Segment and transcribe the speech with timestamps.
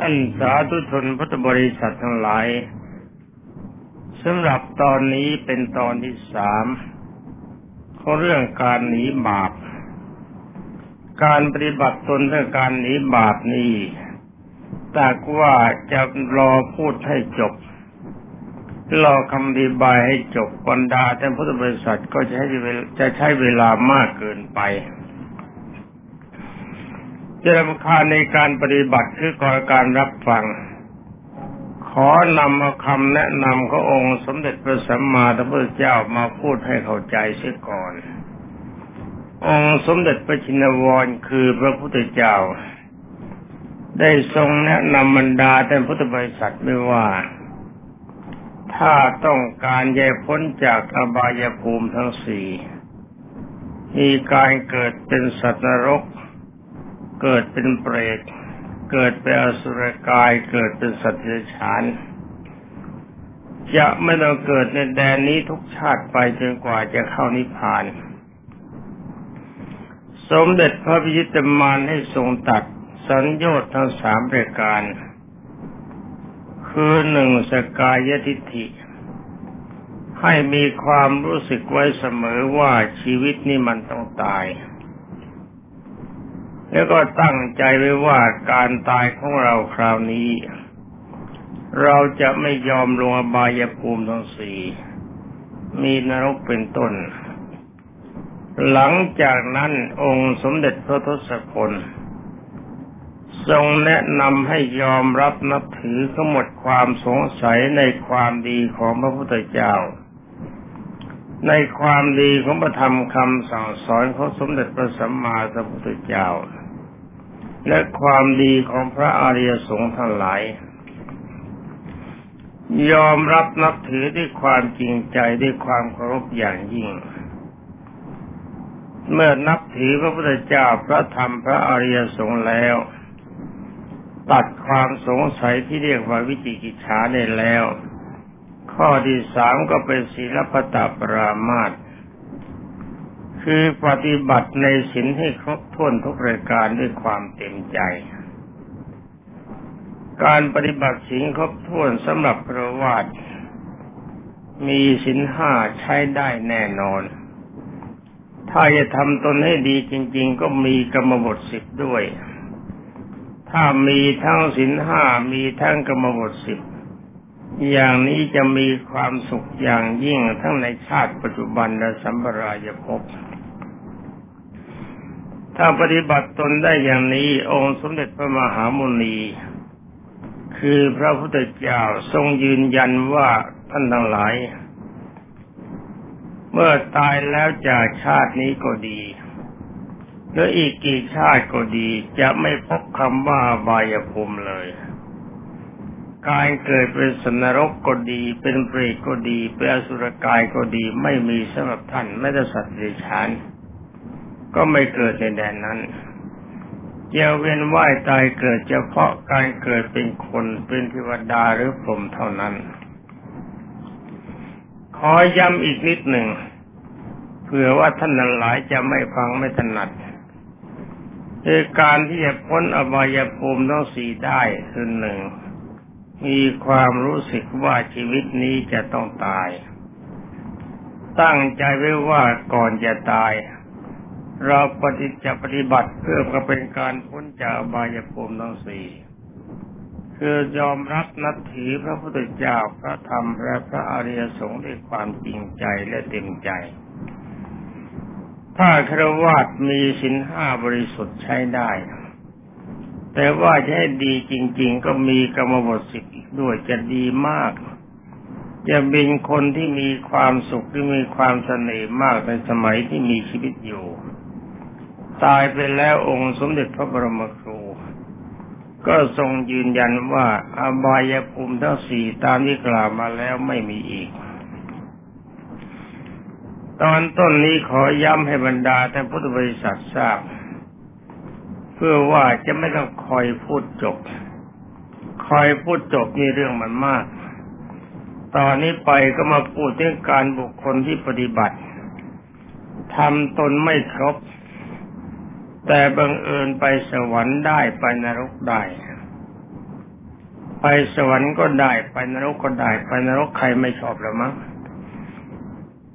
[0.00, 2.46] ท่านสาธุชนพุทธบริษัททั้งหลาย
[4.22, 6.66] สำหรับตอนนี้เป็นตอนที่สาม
[8.00, 9.52] ของเรื่องการหนีบาป
[11.24, 13.74] การปฏิบัติตนเรื่องการหนีบาปนี้
[14.94, 15.08] แต่
[15.38, 15.54] ว่า
[15.92, 16.00] จะ
[16.36, 17.52] รอพูดให้จบ
[19.04, 22.46] รอคำอธิบายให้จบบรรดาท่านพุทธบริษัทก็จะใช้
[22.98, 24.60] จะใช้เวลามากเกินไป
[27.44, 30.44] จะรำคาญในการปฏิบัติคือก่อการรับฟัง
[31.90, 37.92] ขอนำเอาคำแนะนำขององค์สมเด็จพระสัมมาสัมพุทธเจ้ามาพูดให้เข้าใจเสียก่อน
[39.46, 42.36] องค์สมเด็จพระชินวรคือพระพุทธเจ้า
[44.00, 47.06] ได้ทรงแนะนำบรรดาแต่พุทธบริษัทไม่ว่า
[48.74, 48.94] ถ้า
[49.26, 52.48] ต้องการแยกพ้นจากอบายภูมิทั้งสี่
[53.96, 56.02] มีการเกิดเป็นสัตว์นรก
[57.22, 58.20] เกิดเป็นเปรต
[58.92, 61.82] เกิดเป็นอสุรกาย เกิดเป็นสัตว์เดรัจฉาน
[63.76, 67.84] จะไม่ต้องเกิดในแดนนี้ทุกชาติไปจนกว่าจะเข้านิพพาน
[70.30, 72.62] สมเด็จพระพิจิตรมานให้ทรงตัด
[73.08, 74.82] สัญญาทั้งสามประการ
[76.70, 78.66] คือหนึ่งสกายทิฏฐิ
[80.20, 84.44] ให้มีความรู้สึกไว้เสมอว่าชีวิตนี้มันต้องตาย
[86.72, 88.20] แล้วก็ตั้งใจไว้ว่า
[88.52, 90.30] การตายของเราคราวนี้
[91.82, 94.58] เราจะไม่ยอมลงอบายภูมิทั้งสี่
[95.82, 96.92] มีนรกเป็นต้น
[98.70, 101.70] หลังจากนั้นองค์สมเด็จพระทศพล
[103.48, 109.74] ทรงแนะนำให้ยอมรับนับถือทั้งหมดความสงสัยในความดีของพระพุทธเจ้า
[111.48, 116.28] ในความดีของพระธรรมคำสั่งสอนของสมเด็จพระสัมมาสัมพุทธเจ้า
[117.68, 120.42] และความดีของพระอริยสงฆ์ทั้งหลาย
[122.92, 126.90] ยอมรับนับถือด้วยความจริงใจด้วยความเคารพอย่างยิ่ง
[129.12, 132.76] เมื่อนับถือพระพุทธเจ้าพระธรรมพระอริยสงฆ์แล้ว
[134.32, 137.64] ตัดความสงสัยที่เรียกว่าวิจิกิจฉาได้แล้ว
[138.74, 141.70] ข้อที่สามก็เป็นศีลปตปรามาต
[143.42, 147.78] คือปฏิบัติในศีลให้ครบถ้วนทุกรายการด้วยความเต็มใจ
[150.24, 153.04] การปฏิบัติศีลครบถ้วนสำหรับพระวาด
[154.66, 157.02] มีศีลห้าใช้ได้แน่นอน
[158.50, 162.02] ถ้าจะทำตนให้ดีจริง ๆ ก็มีกรรมบทสิบด้วย
[163.50, 166.58] ถ้ามีทั้งศีลห้ามีทั้งกรรมบทสิบ
[167.70, 173.00] อย่างนี้จะมีความสุขอย่างยิ่งทั้งในชาติปัจจุบันและสัมปรายภพ
[175.60, 179.18] ถ้าปฏิบัติตนได้อย่างนี้ องค์สมเด็จพระมหามุนี
[180.58, 181.82] คือพระพุทธเจ้า
[182.12, 183.28] ทรงยืนยันว่า
[183.70, 184.34] ท่านทั้งหลาย
[186.52, 189.00] เมื่อตายแล้วจากชาตินี้ก็ดี
[190.32, 191.88] หรืออีกกี่ชาติก็ดี
[192.20, 194.66] จะไม่พบคำว่าบายภูมิเลย
[196.28, 203.28] การเกิดเป็นสนรกก็ดี เป็นเปรตก็ดี เป็นอสุรกายก็ดี ไม่มีสำหรับท่านไม่ได้สัตว์เดรัจฉาน
[204.54, 205.78] ก็ไม่เกิดในแดนนั้น
[207.16, 212.54] จะเวียนว่ายตายเกิดเฉพาะการเกิดเป็นคนเป็นเทวดาหรือพรหมเท่านั้น
[214.98, 216.28] ขอย้ำอีกนิดหนึ่ง
[217.44, 219.90] เผื่อว่าท่านหลายจะไม่ฟังไม่ถนัด
[221.44, 225.18] คือการที่จะพ้นอบายภูมิต้องสี่ได้คือหนึ่ง
[226.26, 229.48] มีความรู้สึกว่าชีวิตนี้จะต้องตาย
[231.22, 232.22] ตั้งใจไว้ว่า
[232.54, 233.32] ก่อนจะตาย
[234.46, 238.86] เราปฏิจะปฏิบัติเพื่อก็เป็นการพ้นจากบายภูมิทั้งสี่
[240.18, 246.50] คือยอมรับนับถือพระพุทธเจ้าพระธรรมและพระอริยสงฆ์ด้วยความจริงใจและเต็มใจ
[248.58, 251.70] ถ้าครวาดมีสินห้าบริสุทธิ์ใช้ได้
[253.14, 257.52] แต่ว่าจะให้ดีจริง ๆ ก็มีกรรมบทสิบอีกด้วยจะดีมาก
[258.68, 263.86] จะเป็นคนที่มีความสุขที่มีความเสน่ห์มากในสมัยที่มีชีวิตอยู่
[265.24, 267.58] ตายไปแล้วองค์สมเด็จพระบรมครู
[268.86, 270.26] ก็ทรงยืนยันว่า
[270.58, 274.08] อบายภูมิทั้งสี่ตามที่กล่าวมาแล้วไม่มีอีก
[276.82, 280.18] ตอนต้นนี้ขอย้ำให้บรรดาท่านพุทธบริษัททราบ
[281.74, 283.96] เพื่อว่าจะไม่ต้องคอยพูดจบ
[285.28, 287.04] คอยพูดจบมีเรื่องมันมาก
[288.36, 291.56] ตอนนี้ไปก็มาพูดเรื่องการบุคคลที่ปฏิบัติ
[292.96, 294.16] ทำตนไม่ครบ
[295.68, 298.62] แต่บังเอิญไปสวรรค์ได้ไปนรกได้
[300.62, 304.32] ไปสวรรค์ก็ได้ไปนรกก็ได้ ไปนรกใครไม่ชอบหรือมั้ง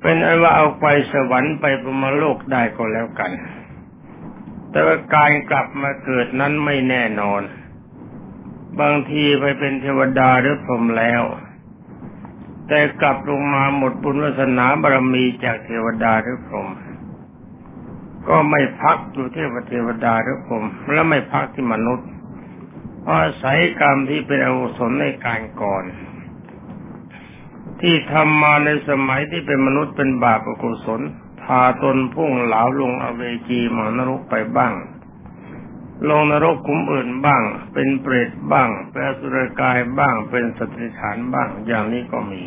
[0.02, 3.32] เป็นอันว่าเอาไปสวรรค์ไปพรมโลกได้ก็แล้วกัน
[4.72, 7.42] แต่ว่าการกลับมาเกิดนั้นไม่แน่นอน
[8.80, 11.24] บางทีไปเป็นเทวดาหรือพรหมแล้ว
[12.68, 16.70] แต่กลับลงมาหมดบุญวาสนาบารมีจากเทวดาหรือพรหม
[18.30, 22.08] ก็ไม่พักอยู่ที่เทวดาหรือพรหมและไม่พักที่มนุษย์
[23.12, 25.84] อาศัยกรรมที่เป็นอกุศลในการก่อน
[27.82, 31.02] ที่ทำมาในสมัยที่เป็นมนุษย์เป็นบาปอกุศล
[31.42, 34.74] พาตนพุ่งเหลาลงอเวจีมานรกไปบ้าง
[36.10, 37.44] ลงนรกคุ้มอื่นบ้าง
[37.74, 42.44] เป็นเปรตบ้าง เป็นสุรกายบ้าง เป็นสติฐานบ้าง อย่างนี้ก็มี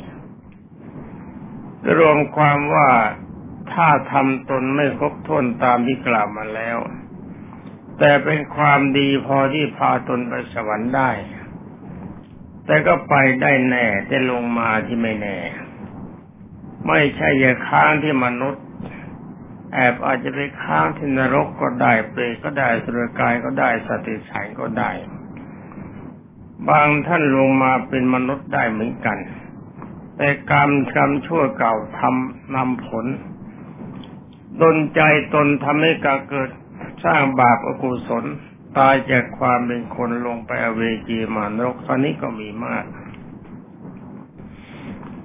[1.97, 2.91] รวมความว่า
[3.73, 6.79] ถ้าทำตนไม่ครบถ้วนตามที่กล่าวมาแล้ว
[7.99, 11.11] แต่เป็นความดีพอที่พาตนไปสวรรค์ได้
[12.67, 15.39] แต่ก็ไปได้แน่แต่ลงมาที่ไม่แน่
[16.89, 18.65] ไม่ใช่อย่าค้างที่มนุษย์
[19.75, 24.91] แอบอาจจะไปค้างที่นรกก็ได้เปรตก็ได้สุรกายก็ได้สติสัยก็ได้
[26.69, 29.19] บางท่านลงมาเป็นมนุษย์ได้เหมือนกัน
[30.17, 33.07] แต่กรรมกรรมชั่วเก่าทำนำผล
[34.63, 35.01] ดนใจ
[35.35, 36.51] ตนทำให้การเกิด
[37.05, 38.25] สร้างบาปอกุศล
[38.79, 42.85] ตายจากความเป็นคนลงไปอเวจีมานรกตอนนี้ก็มีมาก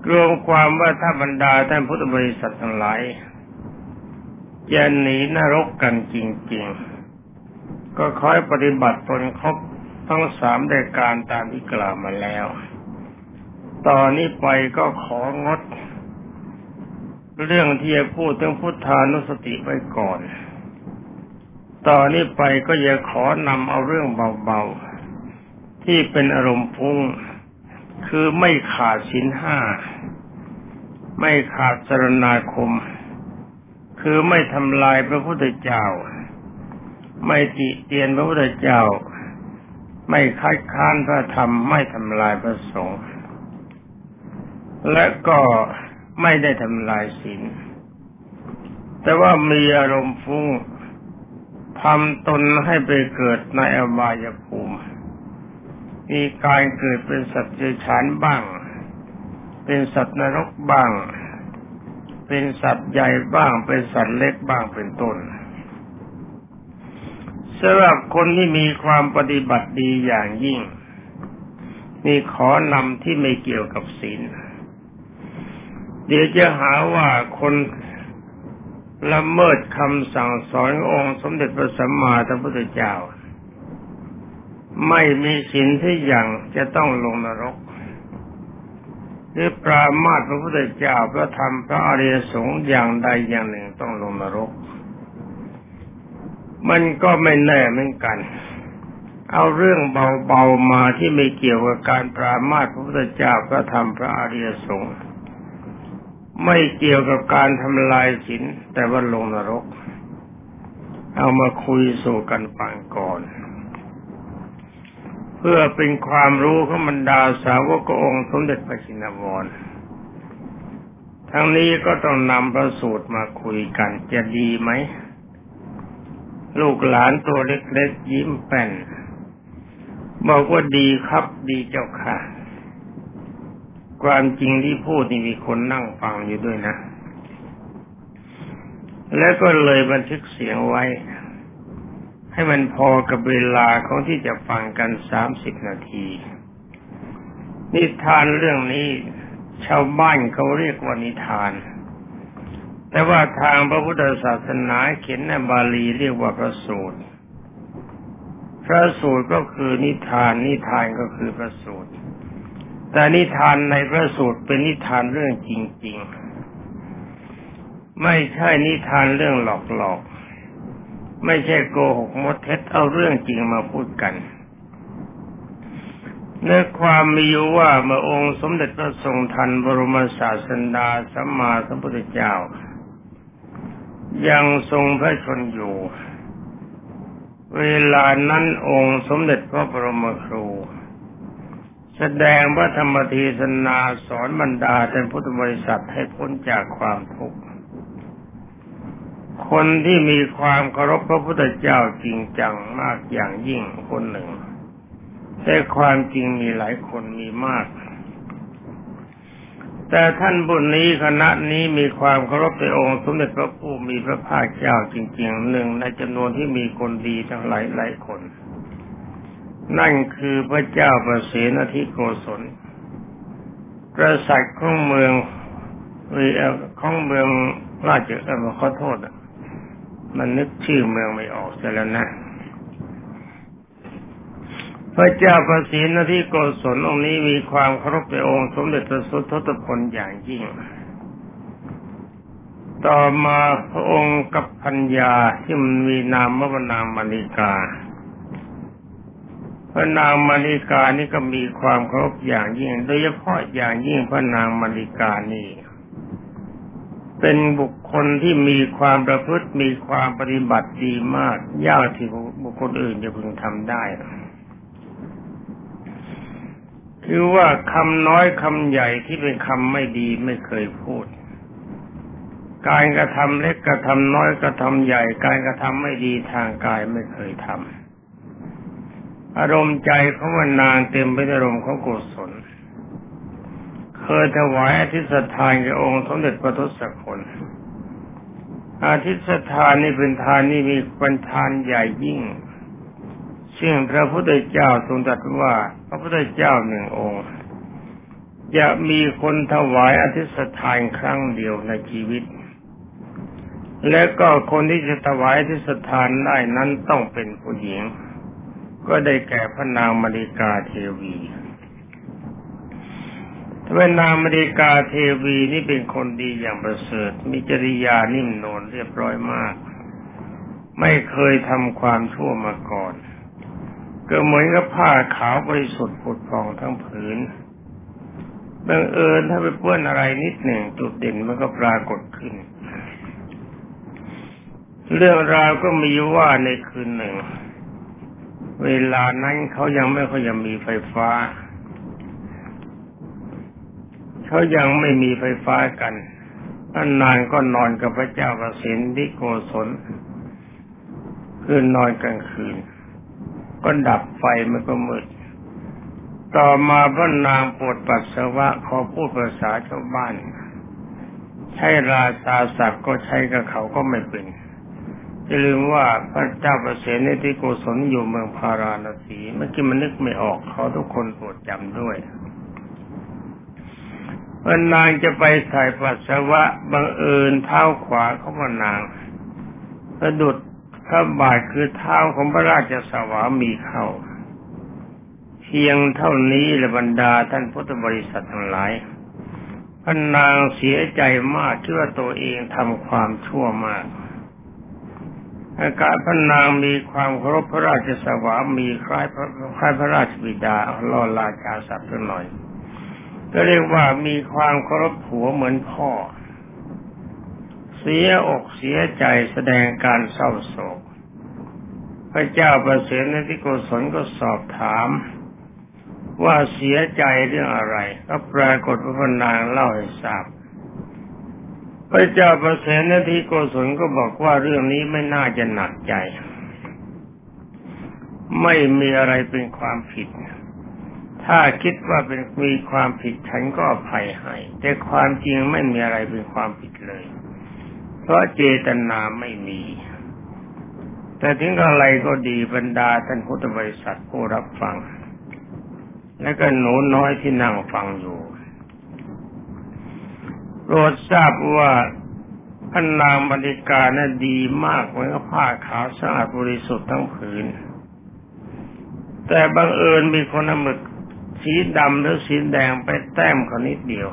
[0.09, 3.01] รวมความว่าถ้าบรรดาท่านพุทธบริษัททั้งหลาย
[4.73, 6.15] จะหนีนรกกันจ
[6.53, 6.65] ริง
[7.31, 9.55] ๆ ก็คอยปฏิบัติตนครบ
[10.07, 12.45] ทั้งสามรายการตามที่กล่าวมาแล้ว
[13.87, 14.47] ตอนนี้ไป
[14.77, 15.61] ก็ของด
[17.47, 20.19] เรื่องที่จะพูดถึงพุทธานุสติไว้ก่อน
[21.87, 24.07] ต่อนนี้ไปก็จะขอนำเอาเรื่อง
[24.45, 26.99] เบาๆ ที่เป็นอารมณ์พุ่ง
[28.07, 29.57] คือไม่ขาดสินห้า
[31.19, 32.71] ไม่ขาดสรณาคม
[34.01, 35.85] คือไม่ทำลายพระพุทธเจ้า
[37.27, 38.81] ไม่ติเตียนพระพุทธเจ้า
[40.09, 43.01] ไม่คัดค้านพระธรรม ไม่ทำลายพระสงฆ์
[44.93, 45.39] และก็
[46.21, 47.41] ไม่ได้ทำลายศีล
[49.03, 50.47] แต่ว่ามีอารมณ์ฟุ้ง
[51.81, 54.77] ทำตนให้ไปเกิดในอบายภูมิ
[56.11, 58.41] มีการเกิดเป็นสัตว์เดรัจฉานบ้าง
[59.65, 60.91] เป็นสัตว์นรกบ้าง
[62.27, 65.17] เป็นสัตว์ใหญ่บ้าง เป็นสัตว์เล็กบ้างเป็นต้น
[67.59, 70.59] สำหรับคนที่มีความปฏิบัติดีอย่างยิ่ง
[72.05, 74.21] มีขอนำที่ไม่เกี่ยวกับศีล
[76.11, 77.07] เดี๋ยวจะหาว่า
[77.39, 77.53] คน
[79.13, 82.93] ละเมิดคำสั่งสอนองค์สมเด็จพระสัมมาสัมพุทธเจ้า
[84.89, 87.55] ไม่มีสินที่อย่างจะต้องลงนรก
[89.33, 94.49] หรือปรามาสพระพุทธเจ้าพระธรรมพระอริยสงฆ์อย่างใดอย่างหนึ่งต้องลงนรก
[96.69, 98.17] มันก็ไม่แน่เหมือนกัน
[99.31, 99.79] เอาเรื่อง
[100.27, 104.93] เบาๆมาที่ไม่เกี่ยวกับการปรามาสพระพุทธเจ้าพระธรรมพระอริยสงฆ์
[106.45, 108.43] ไม่เกี่ยวกับการทำลายศีล
[108.73, 109.63] แต่ว่าลงนรก
[111.17, 113.19] เอามาคุยสู่กันฟังก่อน
[115.37, 119.45] เพื่อเป็นความรู้ของบรรดาสาวกองค์สมเด็จพระชินวร
[121.31, 124.71] ทั้งนี้ก็ต้องนำพระสูตรมาคุยกันจะดีไหม
[126.61, 128.69] ลูกหลานตัวเล็กๆยิ้มแป้น
[130.29, 132.17] บอกว่าดีครับดีเจ้าค่ะ
[134.03, 136.75] ความจริงที่พูดนี่มีคนนั่งฟังอยู่ด้วยนะ
[139.17, 140.83] แล้วก็เลยบันทึกเสียงไว้
[142.33, 146.07] ให้มันพอกับเวลาของที่จะฟังกันสามสิบนาที
[147.75, 148.89] นิทานเรื่องนี้
[149.65, 151.51] ชาวบ้านเขาเรียกว่านิทาน
[152.91, 156.99] แต่ว่าทางพระพุทธศาสนาเขียนในบาลีเรียกว่าพระสูตร
[158.65, 161.91] พระสูตรก็คือนิทาน นิทานก็คือพระสูตร
[162.91, 165.51] แต่นิทานในพระสูตรเป็นนิทานเรื่องจ
[165.85, 165.97] ริง
[166.83, 169.47] ๆ ไม่ใช่นิทานเรื่องห
[169.81, 174.13] ลอกๆ ไม่ใช่โกหกมดเท็จเอาเรื่องจริงมาพูดกัน
[176.43, 182.33] เนื้อความมีอยู่ว่าเมื่อองค์สมเด็จพระทรงทันบรมศาสดาสัมมาสัมพุทธเจ้า
[184.29, 185.75] ยังทรงพระชนอยู่
[187.57, 190.45] เวลานั้นองค์สมเด็จพระบรมครู
[192.03, 193.77] แสดงพระธรรมเทศนา
[194.07, 197.39] สอนบรรดาท่านพุทธบริษัทให้พ้นจากความทุกข์
[199.49, 204.29] คนที่มีความเคารพพระพุทธเจ้าจริงจังมากอย่างยิ่งคนหนึ่ง
[205.43, 207.65] แต่ความจริงมีหลายคนมีมาก
[209.89, 218.21] แต่ท่านบุญนี้คณะนี้มีความเคารพในองค์สมเด็จพระผู้มีพระภาคเจ้าจริงๆหนึ่งในจำนวนที่มีคนดีทั้งหลายหลายคน
[219.79, 222.41] นั่นคือพระเจ้าประเสนทิโกศล
[223.97, 225.13] กษัตริย์ของเมือง
[226.15, 226.27] วี
[226.79, 227.27] ของเมือง
[227.87, 228.97] ราชเออขอโทษ
[230.17, 232.05] มันนึกชื่อเมืองไม่ออกแต่แล้วนะ
[234.95, 240.43] พระเจ้าประสิทธิ์ที่โกศลองค์นี้มีความเคารพในองค์สมเด็จพระสุทธพลอย่างยิ่ง
[242.87, 243.39] ต่อมา
[243.71, 245.13] พระองค์กับพัญญา
[245.43, 247.53] ที่มันมีนามว่านางมาริกา
[249.73, 255.49] พระนางมาริกานี่ก็มีความเคารพอย่างยิ่ง โดยเฉพาะอย่างยิ่งพระนางมาริกานี่
[257.21, 261.37] เป็นบุคคลที่มีความประพฤติมีความปฏิบัติดีมาก
[261.67, 262.07] ยากที่
[262.43, 263.83] บุคคลอื่นจะพึงทำได้
[267.05, 271.05] คือว่าคำน้อยคำใหญ่ที่เป็นคำไม่ดีไม่เคยพูด
[272.69, 277.80] การกระทำเล็กกระทำน้อยกระทำใหญ่ การกระทำไม่ดีทางกายไม่เคยทำ
[279.39, 282.31] อารมณ์ใจของวันนางเต็มไปด้วยอารมณ์ของกุศล
[284.01, 287.19] เคยถวายอาทิตย์ทานแก่องค์สมเด็จพระทศกุล
[288.87, 292.21] อาทิตย์ทานนี่เป็นทานนี่มีเป็นทานใหญ่ยิ่ง
[293.59, 295.53] ซึ่งพระพุทธเจ้าทรงตรัสว่า
[295.87, 297.23] พระพุทธเจ้าหนึ่งองค์
[298.57, 302.23] จะมีคนถวายอาทิตย์ทานครั้งเดียวในชีวิต
[303.89, 307.81] และก็คนที่จะถวายอาทิตย์ทานได้นั้นต้องเป็นผู้หญิง
[308.87, 311.15] ก็ได้แก่พระนางมริกาเทวี
[313.73, 319.53] เวนางมริกาเทวีนี่เป็นคนดีอย่างประเสริฐ มีจริยานิ่มนวลเรียบร้อยมาก
[320.79, 322.93] ไม่เคยทำความชั่วมาก่อน
[324.09, 327.17] ก็เหมือนกับผ้าขาวบริสุทธิ์ผุดผ่องทั้งผืน
[328.67, 332.33] บังเอิญถ้าไปเปื้อนอะไรนิดหนึ่งจุดเด่นมันก็ปรากฏขึ้น
[334.97, 337.15] เรื่องราวก็มีว่าในคืนหนึ่ง
[338.63, 341.09] เวลานั้นเขายังไม่ค่อยจะมีไฟฟ้า
[344.27, 345.93] เขายังไม่มีไฟฟ้ากัน
[346.73, 349.67] ท่านนานก็นอนกับพระเจ้าประสิทธิโกศล
[351.43, 352.55] คืนนอนกลางคืน
[353.63, 355.05] ก็ดับไฟมันก็มืด
[356.37, 360.13] ต่อมาพระนางปวดปัสสาวะขอพูดภาษาชาวบ้าน
[361.55, 364.25] ใช้ราชาศัพท์ก็ใช้กับเขาก็ไม่เป็น
[365.33, 371.97] จะลืมว่าพระเจ้าประเสนที่โกศลอยู่เมืองพาราณสีเมื่อกี้มันนึกไม่ออกเขาทุกคนโปรดจำด้วย
[374.41, 378.79] เมื่อนางจะไปใส่ปัสสาวะบังเอิญเท้าขวาเของพนาง
[379.99, 380.37] สะดุด
[380.87, 383.85] พระบาทคือเท้าของพระราชสวามีเข้า
[385.43, 388.71] เพียงเท่านี้ละบรรดาท่านพุทธบริษัททั้งหลาย
[389.83, 391.01] พระนางเสียใจ
[391.37, 393.85] มากที่ว่าตัวเองทำความชั่วมาก
[395.59, 399.27] อาการพระนางมีความเคารพพระราชสวามีคล้ายพระ
[399.57, 400.57] คล้ายพระราชบิดา
[400.91, 402.25] ลอลาชาศัพท์หน่อย
[403.33, 405.91] ก็เรียกว่ามีความเคารพผัวเหมือนพ่อ
[407.79, 410.79] เสียอกเสียใจแสดงการเศร้าโศก
[412.11, 414.89] พระเจ้าประเสริฐในที่โกศลก็สอบถาม
[416.25, 417.77] ว่าเสียใจเรื่องอะไร
[418.07, 420.25] ก็ปรากฏว่าพนางเล่าให้ทราบ
[421.91, 425.93] พระเจ้าประเสนทีโกศลก็บอกว่าเรื่องนี้ไม่น่าจะหนักใจ
[428.43, 430.07] ไม่มีอะไรเป็นความผิด
[431.25, 437.05] ถ้าคิดว่าเป็นมีความผิดฉันก็อภัยให้แต่ความจริงไม่มีอะไรเป็นความผิดเลย
[438.01, 439.61] เพราะเจตนาไม่มี
[441.19, 444.75] แต่ถึงอะไรก็ดีบรรดาท่านพุทธบริษัทผู้รับฟัง
[446.21, 448.19] และก็หนูน้อยที่นั่งฟังอยู่
[450.73, 451.71] รดทราบว่า
[452.71, 457.45] พระนางบริการน่ะดีมากเหมือนผ้าขาวสะอาดบริสุทธิ์ทั้งผืน
[459.27, 460.79] แต่บังเอิญมีคนเอาหมึก
[461.41, 464.09] สีดำหรือสีแดงไปแต้มเขานิดเดียว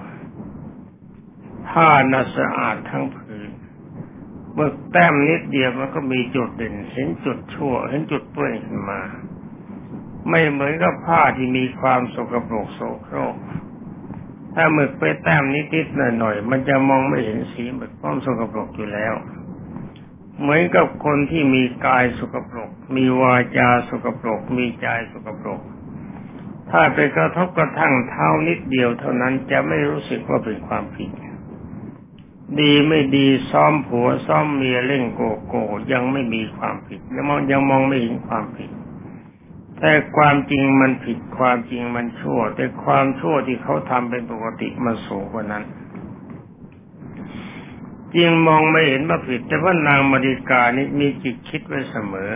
[1.69, 3.51] ผ้าน่ะสะอาดทั้งผืน
[4.55, 9.01] เมื่อแต้มนิดเดียวมันก็มีจุดเด่นเห็นจุดชั่วเห็นจุดเปื้อนขึ้นมา
[10.29, 13.37] ไม่เหมือนกับผ้าที่มีความสกปรกโสโครก
[14.55, 19.15] ถ้าหมึกไปแต้มนิดๆหน่อยๆมันจะมองไม่เห็นสีหมึกเพราะสกปรกอยู่แล้ว
[20.41, 25.61] เหมือนกับคนที่มีกายสกปรก มีวาจาสกปรก มีใจสกปรก
[26.71, 31.11] ถ้าไปกระทบกระทั่งเท้านิดเดียวเท่านั้นจะไม่รู้สึกว่าเป็นความผิด
[32.61, 38.71] ดีไม่ดีซ้อมผัวซ้อมเมียเล่นโกโก้ยังไม่มีความผิดยังมองยังมองไม่เห็นความผิด
[39.81, 45.65] แต่ความจริงมันผิดความจริงมันชั่ว แต่ความชั่วที่เขาทำเป็นปกติมันสูงกว่านั้น
[48.15, 52.31] จริงมองไม่เห็นว่าผิด แต่ว่านางมาริกานี่มีจิตคิดไว้เสมอ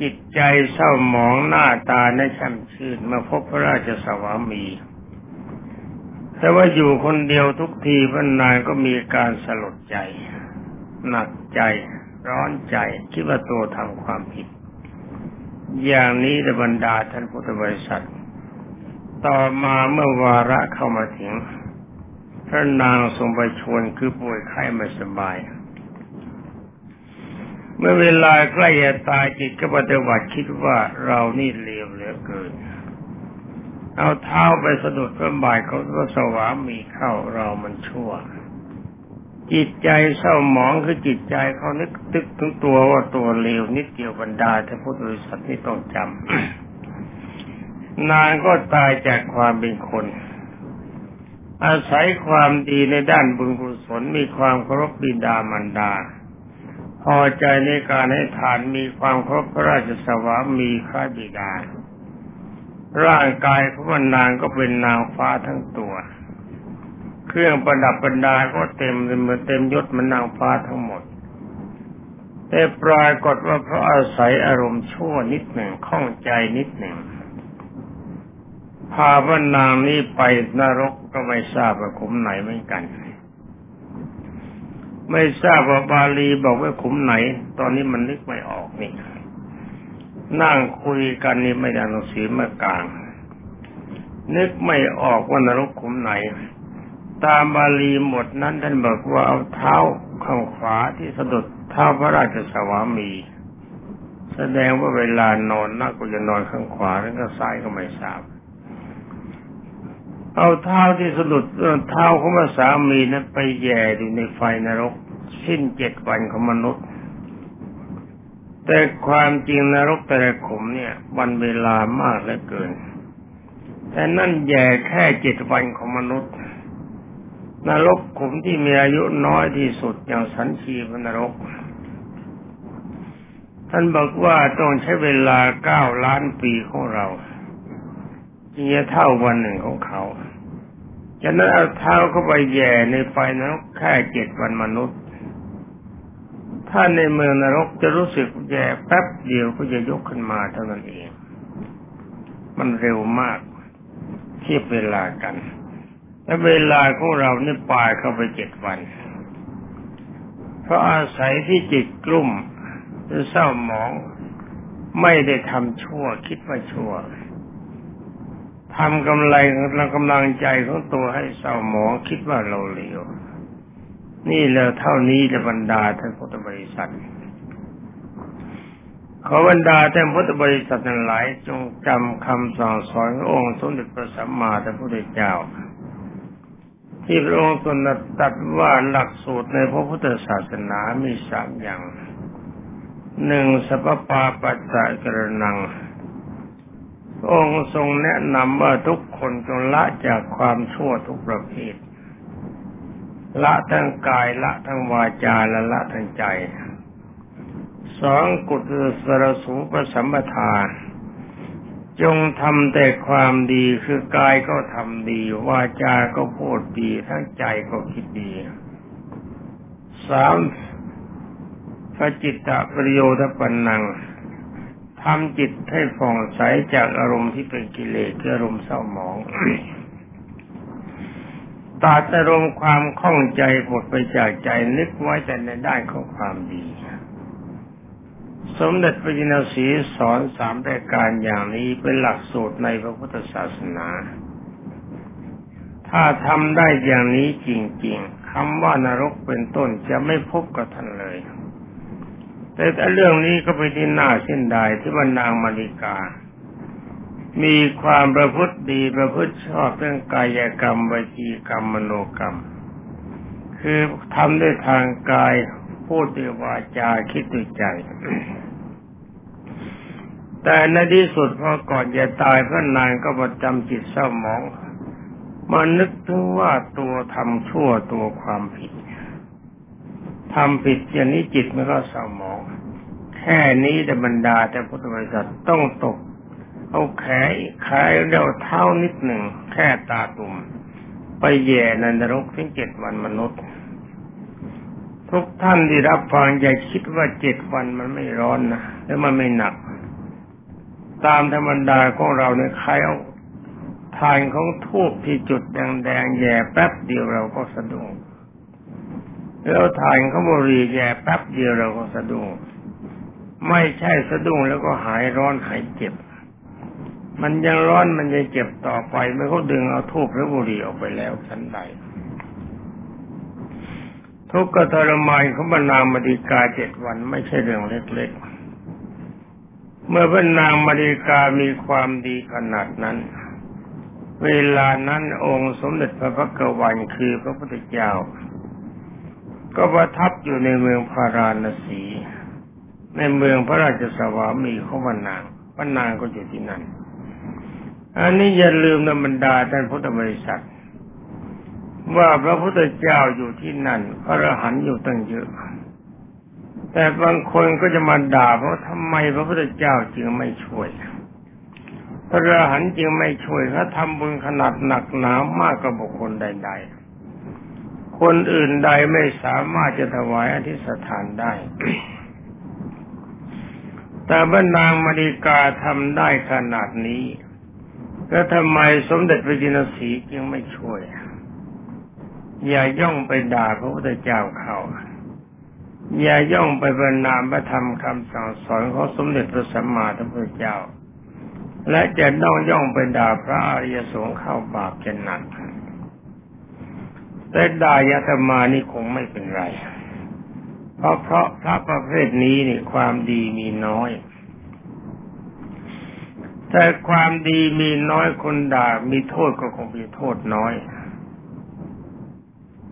[0.00, 0.40] จิตใจ
[0.72, 4.64] เศร้าหมองหน้าตาในช่ำชื่นมาพบพระราชสวามี
[6.38, 9.96] แต่ว่าอยู่คนเดียวทุกทีพระนางก็มีการสลดใจ
[11.08, 11.60] หนักใจ
[12.28, 12.76] ร้อนใจ
[13.12, 14.46] คิดว่าตัวทำความผิด
[15.86, 18.04] อย่างนี้ในบรรดาท่านพุทธบริษัท
[19.26, 21.32] ต่อมาเมื่อวาระเข้ามาถึง
[22.48, 25.36] พระนางทรงไปชวนคือป่วยไข้ไม่สบาย
[27.78, 30.76] เมื่อเวลาใกล้จะตายจิตก็ปฏิบัติคิดว่า
[31.06, 32.52] เรานี่เลวเหลือเกิน
[33.98, 38.10] เอาเท้าไปสะดุดพระบาทเขาก็สวามีเข้าเรามันชั่ว
[39.52, 50.04] จิตใจเศร้าหมองคือจิตใจเขานึกตึกถึงตัวว่าตัวเลวนิดเดียวบรรดาท่านพุทธบริษัทนี่ต้องจำนางก็ตายจากความเป็นคน
[51.64, 55.92] อาศัยความดีในด้านบุญกุศลมีความเคารพบิดามารดา
[57.02, 61.52] พอใจในการให้ทานมีความเคารพพระราชสวามีข้าบิดา
[63.04, 63.86] ร่างกายของ
[64.16, 65.94] นางก็เป็นนางฟ้าทั้งตัว
[67.36, 71.02] เครื่องประดับบรรดาก็เต็มเหมือนเต็มยศมันนางฟ้าทั้งหมด
[72.48, 76.96] แต่ปรากฏว่าเพราะอาศัยอารมณ์ชั่วนิดหนึ่งข้องใจนิดหนึ่ง
[78.92, 80.22] พาพระนางนี้ไป
[80.60, 82.82] นรกก็ไม่ทราบว่าขุมไหนเหมือนกัน
[85.10, 87.14] ไม่ทราบว่าบาลีบอกว่าขุมไหน
[87.58, 88.92] ตอนนี้มันนึกไม่ออกนี่
[90.42, 92.84] นั่งคุยกันนี่ไม่ได้หนังสือมากลาง
[94.36, 96.12] นึกไม่ออกว่านรกขุมไหน
[97.24, 99.76] ตามบาลีหมดนั้นท่านบอกว่าเอาเท้า
[100.24, 103.10] ข้างขวาที่สะดุดเท้าพระราชสวามี
[104.34, 108.20] แสดงว่าเวลานอนน่าก็จะนอนข้างขวาแล้วก็ซ้ายก็ไม่ทราบ
[110.36, 111.44] เอาเท้าที่สะดุด
[111.90, 114.94] เท้าของพระสามีนั้นไปแย่อยู่ในไฟนรก
[115.44, 116.84] สิ้นเจ็ดวันของมนุษย์
[118.66, 122.70] แต่ความจริงนรกแต่ละขุมเนี่ยวันเวลามากเหลือเกิน
[123.90, 126.32] แต่นั่นแย่แค่เจ็ดวันของมนุษย์
[127.68, 131.32] นรกขุมที่มีอายุน้อยที่สุดอย่างสันชีพนรก
[133.70, 137.06] ท่านบอกว่าต้องใช้เวลาเก้าล้านปีของเรา
[138.54, 140.02] จึงจะเท่าวันหนึ่งของเขา
[141.22, 144.98] ฉะนั้นเอาเท้าเข้าไปแย่ในไฟนรกแค่เจ็ดวันมนุษย์
[146.70, 151.08] ถ้าในเมืองนรกจะรู้สึกแย่แป๊บเดียวก็จะยกขึ้นมาเท่านั้นเอง
[152.58, 153.38] มันเร็วมาก
[154.42, 155.34] เทียบเวลากัน
[156.24, 158.78] และเวลาของเรานี่ปายเข้าไปเจ็ดวัน
[160.62, 162.28] เพราะอาศัยที่จิตกลุ่ม
[163.06, 163.90] หรือเศร้าหมอง
[165.02, 166.92] ไม่ได้ทำชั่ว คิดว่าชั่ว
[168.76, 169.36] ทำกำไร
[169.76, 173.00] เรากำลังใจของตัวให้เศร้าหมองคิดว่าเราเลว
[174.30, 176.92] นี่แล้วเท่านี้จะบรรดาท่านพุทธบริษัท
[179.26, 185.32] ขอบรรดาท่านพุทธบริษัททั้งหลายจงจำคำสั่งสอนขององค์สมเด็จพระสัมมาสัมพุทธเจ้า
[187.06, 187.76] ที่พระองค์ทรง
[188.18, 191.80] ตรัสว่าหลักสูตรในพระพุทธศาสนามีสามอย่าง
[193.26, 195.56] หนึ่งสัพปาปัสสะกระนัง
[197.32, 201.74] องค์ทรงแนะนำว่าทุกคนจงละจากความชั่วทุกประเภท
[203.42, 206.24] ละทั้งกายละทั้งวาจาและละทั้งใจ
[208.00, 210.52] สองกุศลสรสูปสัมปทา
[212.02, 218.30] จงทำแต่ความดีคือกายก็ทำดีวาจาก็พูดดีทั้งใจก็คิดดี
[220.08, 220.36] สาม
[221.94, 223.82] พระจิตตประโยชน์ปันนัง
[225.02, 226.40] ทำจิตให้ฟ่องใส
[226.74, 229.16] จากอารมณ์ที่เป็นกิเลสคืออารมณ์เศร้าหมอง
[231.82, 236.64] ตัดอารมณ์ความข้องใจหมดไปจากใจนึกไว้แต่ในด้านของความดี
[238.60, 243.88] สมเด็จพระจินสีสอนสามรายการอย่างนี้เป็นหลักสูตรในพระพุทธศาสนา
[245.88, 247.50] ถ้าทำได้อย่างนี้จ
[247.84, 251.16] ริงๆคำว่านรกเป็นต้นจะไม่พบกับท่านเลย
[252.54, 255.96] แต่เรื่องนี้ก็เป็นที่น่าเส้นดายที่ว่านางมาริกา
[257.42, 262.36] มีความประพฤติดีประพฤติชอบเรื่องกายกรรมวิจีกรรมมโนกรรม
[263.60, 263.80] คือ
[264.16, 265.34] ทำด้วยทางกาย
[265.88, 267.64] พูดด้วยวาจาคิดด้วยใจ
[270.44, 274.42] แต่ในที่สุดพอก่อนจะตายพระนางก็ประจำจิตเศร้าหมอง
[275.52, 278.72] มานึกถึงว่าตัวทำชั่วตัวความผิด
[280.34, 282.40] ทำผิดอย่างนี้จิตมันก็เศร้าหมอง
[283.18, 285.96] แค่นี้แต่บรรดาแต่พุทธบริษัทต้องตก
[286.70, 287.32] เอาแขน
[287.66, 290.34] ขายเดียวเท้านิดหนึ่งแค่ตาตุ่ม
[291.20, 293.40] ไปแย่ในนรกถึงเจ็ดวันมนุษย์
[295.10, 299.54] ทุกท่านที่รับฟังอย่าคิดว่าเจ็ดวันมันไม่ร้อนนะแล้วมันไม่หนัก
[301.06, 302.96] ตามธรรมดาของเราเนี่ยใครเอา
[303.98, 307.88] ทานของทูบที่จุดแดงๆแย่แป๊บเดียวเราก็สะดุ้ง
[309.44, 312.28] แล้วทานของบุหรี่แย่แป๊บเดียวเราก็สะดุ้ง
[313.48, 315.94] ไม่ใช่สะดุ้งแล้วก็หายร้อนหายเจ็บ
[317.22, 321.58] มันยังร้อนมันยังเจ็บต่อไปเมื่อเขาดึงเอาทูบหรือบุหรี่ออกไปแล้วชั้นใด
[324.30, 327.62] ทุกข์กทรมานของบรรนางมดีกาเจ็ดวันไม่ใช่เรื่อง
[327.94, 328.33] เล็กๆ
[329.88, 332.96] เมื่อบรรนางมาดีกามีความดีขนาดนั้น
[334.24, 337.90] เวลานั้นองค์สมเด็จพระพักวันคือพระพุทธเจ้า
[339.56, 341.82] ก็ประทับอยู่ในเมืองพาราณสี
[342.96, 345.22] ในเมืองพระราชสวามีของพระนาง
[345.56, 346.62] พระนางก็อยู่ที่นั่น
[347.98, 350.42] อันนี้อย่าลืมนะบรรดาท่านพุทธบริษัท
[351.96, 355.26] ว่าพระพุทธเจ้าอยู่ที่นั่น พระอรหันต์อยู่ตั้งเยอะ
[356.76, 360.68] แต่บางคนก็จะมาด่าเพราะทำไมพระพุทธเจ้าจึงไม่ช่วย
[362.08, 366.50] พระอรหันต์จึงไม่ช่วยเขาทำบุญขนาดหนักหนามากกว่าบุคคลใด
[367.24, 371.32] ๆ คนอื่นใดไม่สามารถจะถวายอธิษฐานได้
[374.06, 377.04] แต่บรรนางมณีกาทำได้ขนาดนี้
[378.10, 378.58] ก็ทำไม
[378.90, 380.80] สมเด็จพระจินสีจึงไม่ช่วย
[382.48, 384.58] อย่าย่องไปด่าพระพุทธเจ้าเขา
[386.02, 390.56] อย่าย่องไปบรรนามพระธรรมคำสั่งสอนของสมเด็จพระสัมมาสัมพุทธเจ้า
[391.70, 395.22] และจะน้องย่องไปด่าพระอริยสงฆ์เข้าบาปจะหนัก
[397.30, 399.42] แต่ด่ายาธมานี่คงไม่เป็นไร
[400.76, 403.90] เพราะเพราะพระประเภทนี้นี่ความดีมีน้อย
[406.50, 410.52] แต่ความดีมีน้อยคนด่ามีโทษก็คงมีโทษน้อย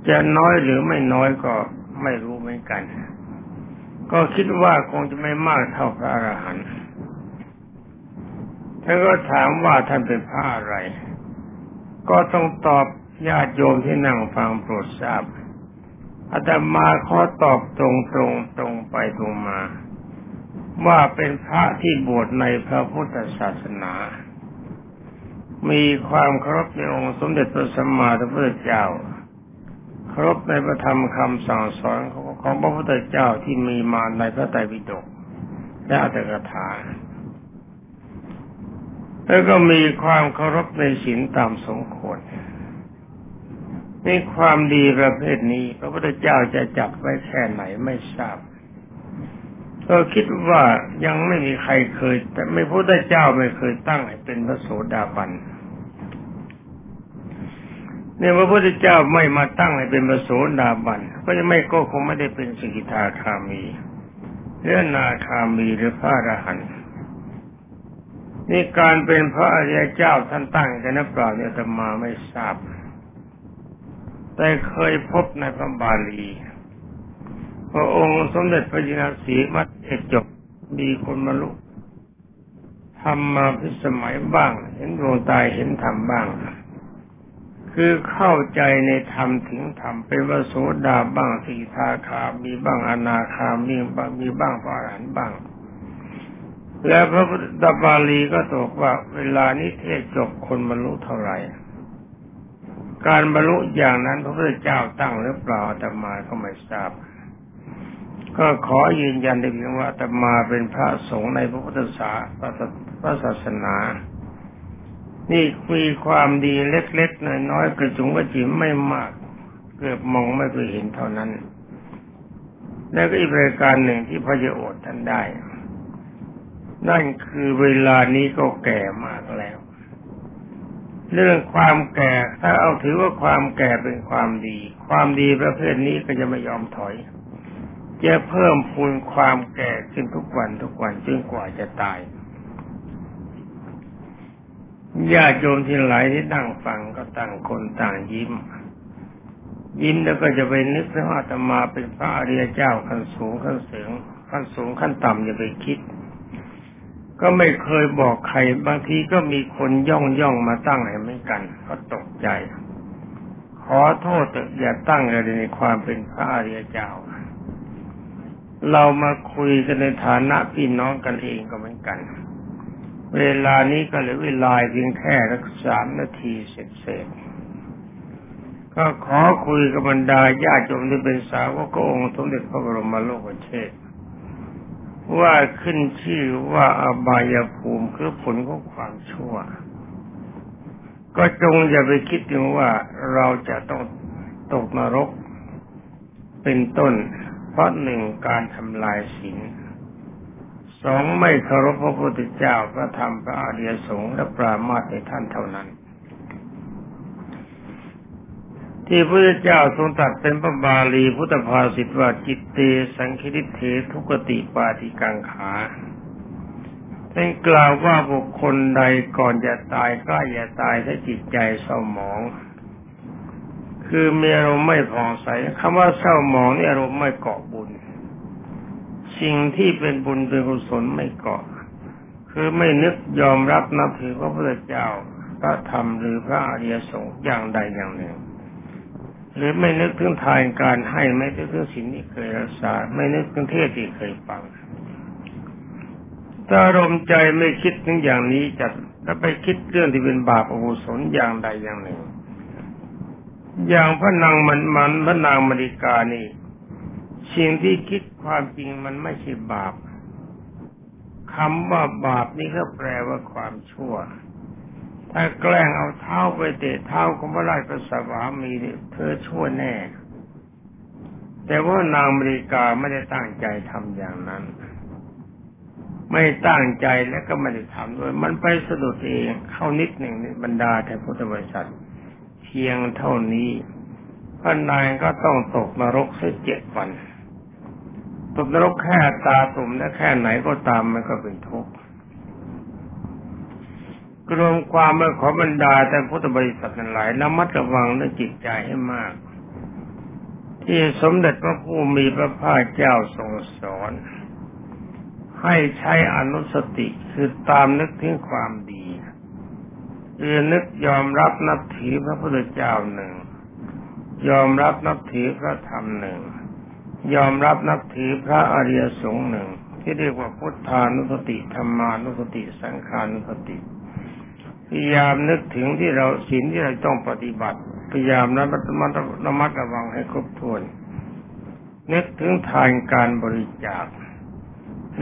[0.08, 1.54] จะน้อยหรือไม่น้อยก็
[2.02, 2.82] ไม่รู้เหมือนกัน
[4.12, 6.66] ก็คิดว่าคงจะไม่มากเท่าพระอรหันต์
[8.84, 10.74] ท่านก็ถามว่าท่านเป็นพระอะไร
[12.10, 12.86] ก็ต้องตอบ
[13.28, 15.22] ญาติโยมที่นั่งฟังโปรดทราบ
[16.32, 19.60] อาตมาขอตอบตรงตรงตรงไปตรงมา
[20.86, 23.94] ว่าเป็นพระที่บวชในพระพุทธศาสนา
[25.70, 28.84] มีความเคารพในองค์สมเด็จพระสัมมาสัมพุทธเจ้า
[30.12, 32.00] คารพในพระธรรมคำสั่งสอน
[32.42, 35.04] ของพระพุทธเจ้าที่มีมาในพระไตรปิฎก
[35.86, 36.68] และอัตถกถา
[39.26, 42.18] แล้วก็มีความเคารพในศีลตามสมควร
[44.04, 48.38] ในความดีประเภทนี้ พระพุทธเจ้าจะจับไว้แค่ไหนไม่ทราบ
[49.88, 50.62] ก็คิดว่า
[51.06, 60.30] ยังไม่มีใครเคย แต่ไม่พระพุทธเจ้าไม่เคยตั้งให้เป็นพระโสดาบันเเนี่ยพระพุทธเจ้าไม่มาตั้งให้เป็นพระโส
[60.60, 63.62] ดาบันก็จะไม่ก็คงไม่ได้เป็นสกิทาคามี
[64.60, 66.70] หรือนาคามีหรือพระอรหันต์
[68.50, 72.56] นี่การเป็นพระอริยเจ้าท่านตั้งกันนะเปล่าเนี่ยธรรมาไม่ทราบ
[74.36, 76.26] แต่เคยพบในพระบาลี
[77.72, 80.24] พระองค์สมเด็จพระจินสีมัดเอกจบ
[80.78, 81.54] มีคนมาลุก
[83.00, 86.26] ทำมาพิสมัยบ้าง เห็นดวงตายเห็นธรรมบ้าง
[87.74, 90.54] คือเข้าใจในธรรมถึงธรรมเป็นวโส
[90.86, 95.32] ดาบ้างสีทาคามีบ้างอนาคามีบ้างมีบ้างพระอรหันต์บ้าง
[96.88, 101.36] และพระพุทธบาลีก็ตกว่าเวลานี้เทศจบคนบรรลุเท่าไหร่
[103.08, 106.90] การบรรลุอย่างนั้นพระพุทธเจ้าตั้งหรือเปล่าอาตมาก็ไม่ทราบ
[108.38, 112.42] ก็ขอยืนยันได้เพียงว่าอาตมาเป็นพระสงฆ์ในพระพุทธศาพ
[113.04, 113.76] ระศาสนา
[115.30, 119.10] นี่มีความดีเล็กๆน้อยๆกระจุงกระจิ๋มไม่มาก
[119.78, 121.30] เกือบมองไม่เคยเห็นเท่านั้น
[122.92, 125.22] แล้วก็อีกรายการหนึ่งที่พระเยโอษท่านได้
[126.88, 129.58] นั่นคือเวลานี้ก็แก่มากแล้ว
[131.14, 134.58] เรื่องความแก่ถ้าเอาถือว่าความแก่เป็นความดี
[134.88, 136.94] ความดีประเภทนี้ก็จะไม่ยอมถอย
[138.04, 141.98] จะเพิ่มพูนความแก่ขึ้นทุกวันทุกวันจนกว่าจะตาย
[145.14, 148.32] ญาติโยมที่หลายที่นั่งฟังก็ต่างคนต่างยิ้ม
[149.82, 153.90] ยิ้มแล้วก็จะไปนึกว่าอาตมาเป็นพระอริยเจ้าขั้นสูงขั้นเสูง
[154.30, 155.78] ขั้นสูงขั้นต่ำอย่าไปคิด
[157.20, 162.28] ก็ไม่เคยบอกใครบางทีก็มีคนย่องย่องมาตั้งให้เหมือนกัน ก็ตกใจ
[163.64, 164.26] ขอโทษ
[164.58, 166.88] อย่าตั้งอะไรในความเป็นพระอริยเจ้า
[168.72, 171.98] เรามาคุยกันในฐานะพี่น้องกันเองก็เหมือนกัน
[173.16, 177.06] เวลานี้ก็เหลือเวลาเพียงแค่รักสามนาทีเสร็จเสร็จ
[178.74, 183.70] ก็ขอคุยกับบรรดาญาติโยมที่เป็นสาวกองค์สมเด็จพระบรมโลกเชษ
[185.18, 189.34] ว่าขึ้นชื่อว่าอบายภูมิคือผลของความชั่ว
[191.16, 192.70] ก็จงอย่าไปคิดถึงว่า
[193.14, 193.82] เราจะต้อง
[194.52, 195.08] ตกนรก
[196.42, 196.94] เป็นต้น
[197.50, 199.38] เพราะหนึ่งการทำลายศีล
[200.84, 205.68] สองไม่เคารพพระพุทธเจ้าพระธรรมพระอริยสงฆ์และปรามาสในท่านเท่านั้น
[208.88, 212.58] ที่พระพุทธเจ้าทรงตัดเป็นพระบาลีพุทธภาษิตว่าจิตเต
[212.96, 213.60] สังคิริเท
[213.92, 215.52] ทุกติปาติกังขา
[217.14, 218.82] ท่านกล่าวว่าบุคคลใด
[219.18, 222.20] ก่อนจะตายใกล้จะตายถ้าจิตใจเศร้าหมอง
[223.86, 225.26] คือมีอารมณ์ไม่ผ่องใส
[225.60, 227.68] คำว่าเศร้าหมองนี่อารมณ์ไม่เกาะบุญ
[229.20, 231.44] สิ่งที่เป็นบุญเป็นกุศลไม่เกาะ
[232.32, 234.86] คือไม่นึกยอมรับนับถือพระพุทธเจ้า
[235.40, 238.14] พระธรรมหรือพระอริยสงฆ์อย่างใดอย่างหนึ่ง
[239.36, 244.42] หรือไม่นึกถึงทานการให้ไม่นึกถึงสิ่งที่เคยรักษาไม่นึกถึงเทศที่เคยฟัง
[246.48, 248.66] ถ้าอารมณ์ใจไม่คิดถึงอย่างนี้จะ
[249.04, 252.00] แล้วไปคิดเรื่องที่เป็นบาปอกุศลอย่างใดอย่างหนึ่ง
[253.68, 256.26] อย่างพระนางมันมันพระนางมริกานี่
[257.34, 259.74] สิ่งที่คิดความจริงมันไม่ใช่บาป
[261.34, 263.94] คำว่าบาปนี่ก็แปลว่าความชั่ว
[265.12, 268.52] ถ้าแกล้งเอาเท้าไปเตะเท้าของพระราชสวามี
[268.92, 269.74] เธอชั่วแน่
[271.46, 274.42] แต่ว่านางอเมริกาไม่ได้ตั้งใจทำอย่างนั้น
[276.12, 281.68] ไม่ตั้งใจและก็ไม่ได้ทำด้วย มันไปสะดุดเองเข้านิดหนึ่งบรรดาแต่พุทธบริษัท
[282.44, 283.50] เพียงเท่านี้
[284.40, 286.88] พระนายก็ต้องตกนรกสักเจ็ดวัน
[288.36, 291.72] ตกนรกแค่ตาตุ่มและแค่ไหนก็ตามมันก็เป็นทุกข์
[294.38, 299.12] รวมความเมื่อขอบรรดาแต่พุทธบริษัททั้งหลายระมัดระวังในจิตใจให้มาก
[300.64, 303.92] ที่สมเด็จพระผู้มีพระภาคเจ้าทรงสอน
[305.42, 308.86] ให้ใช้อนุสติคือตามนึกถึงความดี
[310.18, 313.12] คือนึกยอมรับนับถือพระพุทธเจ้าหนึ่ง
[314.28, 316.20] ยอมรับนับถือพระธรรมหนึ่ง
[317.14, 319.48] ยอมรับนับถือพระอริยสงฆ์หนึ่ง
[319.82, 323.56] ที่เรียกว่าพุทธานุสติธรรมานุสติสังขานุสติ
[324.68, 327.60] พยายามนึกถึงที่เราศีลที่เราต้องปฏิบัติ
[327.90, 330.62] พยายามระมัดระมัดระวังให้ครบถ้วน
[331.92, 333.86] นึกถึงทานการบริจาค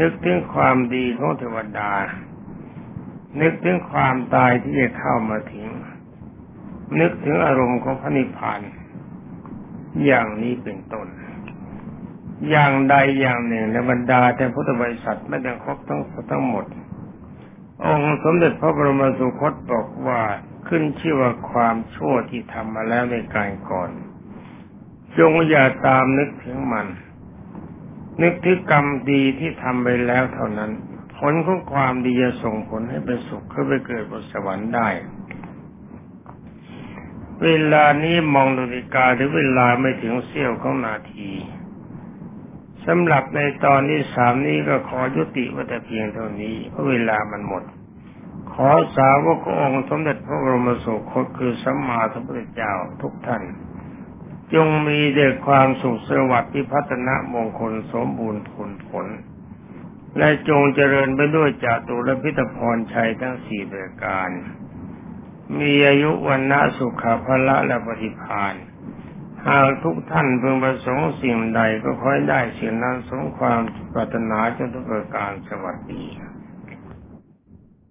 [0.00, 1.92] นึกถึงความดีของเทวดา
[3.40, 5.68] นึกถึงความตายที่จะเข้ามาถึง
[7.00, 8.60] นึกถึงอารมณ์ของพระนิพพาน
[10.04, 11.06] อย่างนี้เป็นต้น
[12.48, 16.00] อย่างใดอย่างหนึ่งในบรรดาแต่พุทธบริษัทไม่ได้ครบทั้ง
[16.30, 16.66] ทั้งหมด
[17.84, 20.20] องค์สมเด็จพระบรมสุคตบอกว่า
[20.68, 23.90] ขึ้นชื่อว่าความชั่วที่ทำมาแล้วในการก่อน
[25.18, 26.86] จงอย่าตามนึกถึงมัน
[28.22, 30.70] นึกถึงกรรมดีที่ทำไปแล้วเท่านั้น
[31.16, 34.88] ผลของความดีจะส่งผลให้ไปสุขขึ้นไปเกิดบนสวรรค์ได้
[37.44, 41.30] เวลานี้มองนาฬิกาหรือเวลาไม่ถึงเสี้ยวของนาที
[42.86, 47.62] สำหรับในตอนที่สามนี้ก็ขอยุติว่าแต่เพียงเท่านี้เพราะเวลามันหมด
[48.52, 53.42] ขอสาวกองค์สมเด็จพระบรมสุคตคือสัมมาสัมพุทธเจ้าทุกท่าน
[54.54, 59.06] จงมีเด็กความสุขสวัสดิ์พิพัฒนะมงคลสมบูรณ์ผลผล
[60.18, 64.30] และจงเจริญไปด้วยจาตุรพิธพรชัยทั้งสี่ประการ
[65.58, 68.54] มีอายุวันนะสุขภาละและปฏิพาน
[69.48, 73.60] หากทุกท่านเพิ่งประสงค์สิ่งใดก็ค่อยได้สิ่งนั้นสมความ
[73.92, 76.04] ปรารถนาจนทุกประการสวัสดี